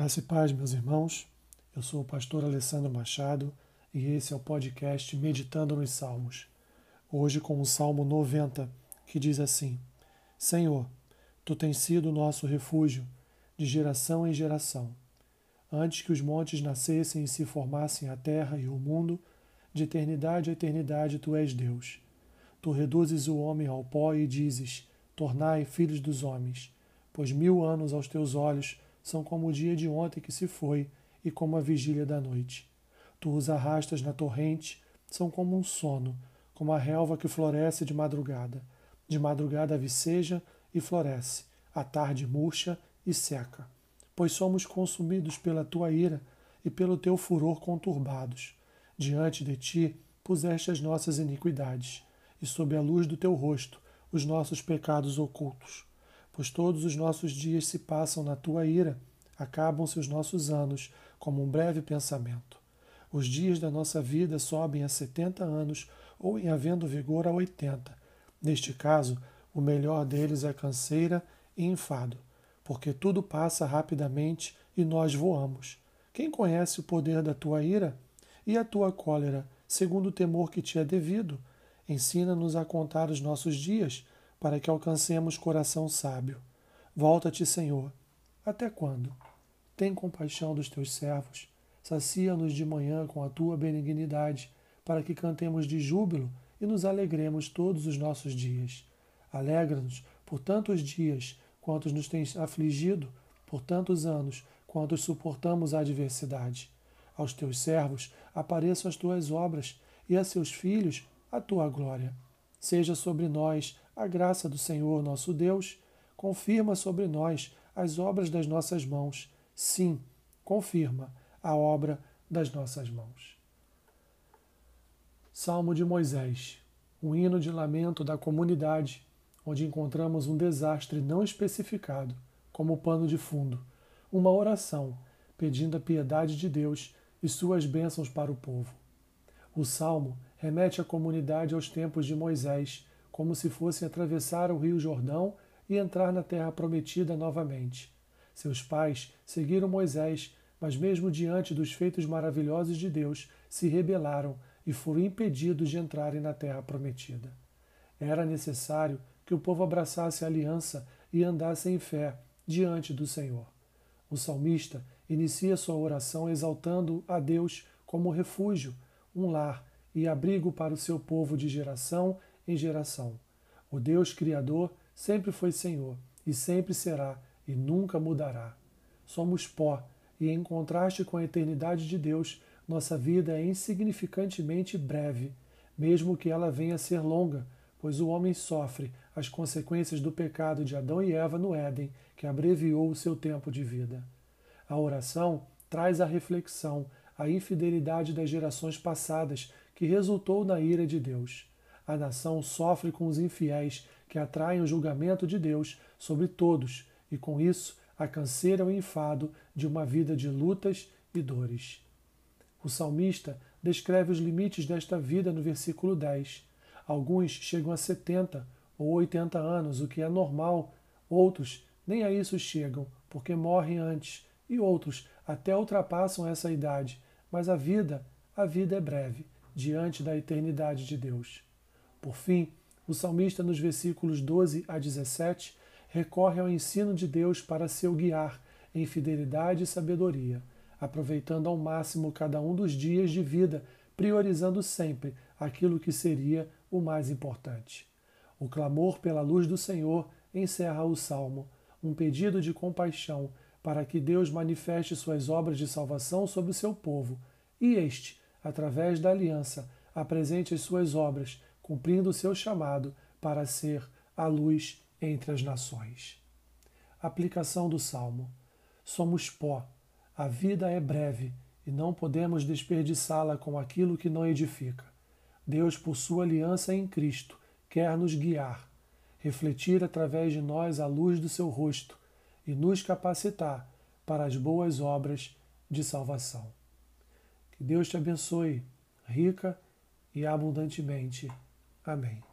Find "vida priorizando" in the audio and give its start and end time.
243.22-244.62